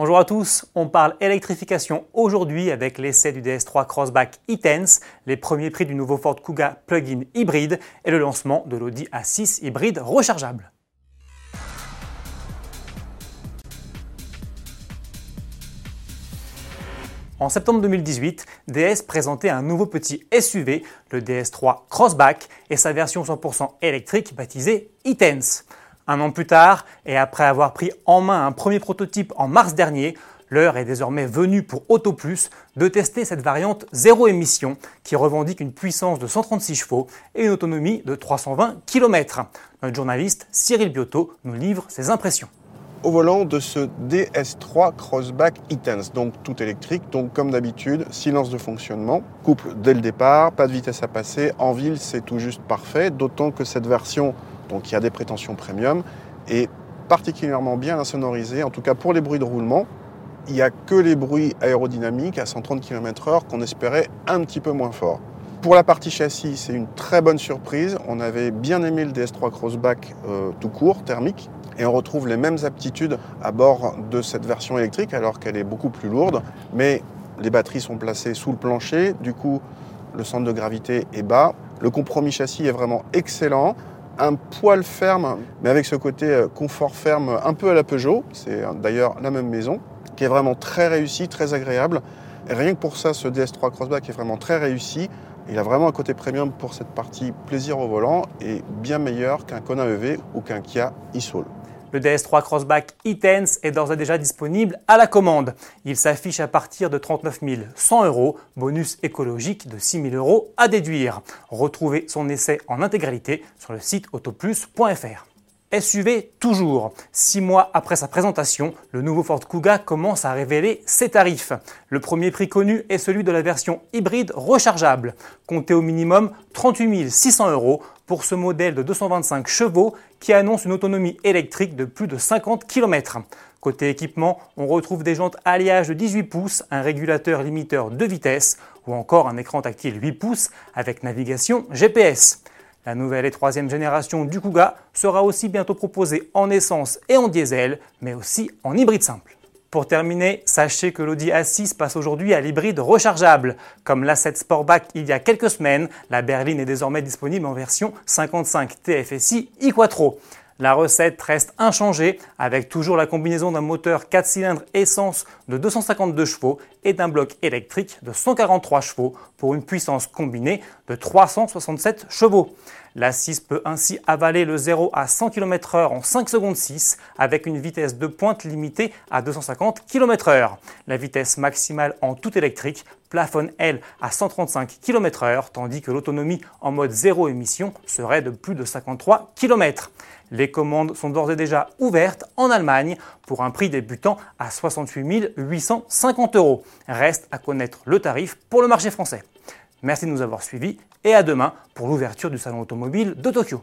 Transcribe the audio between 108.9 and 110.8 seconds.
écologique de 6 000 euros à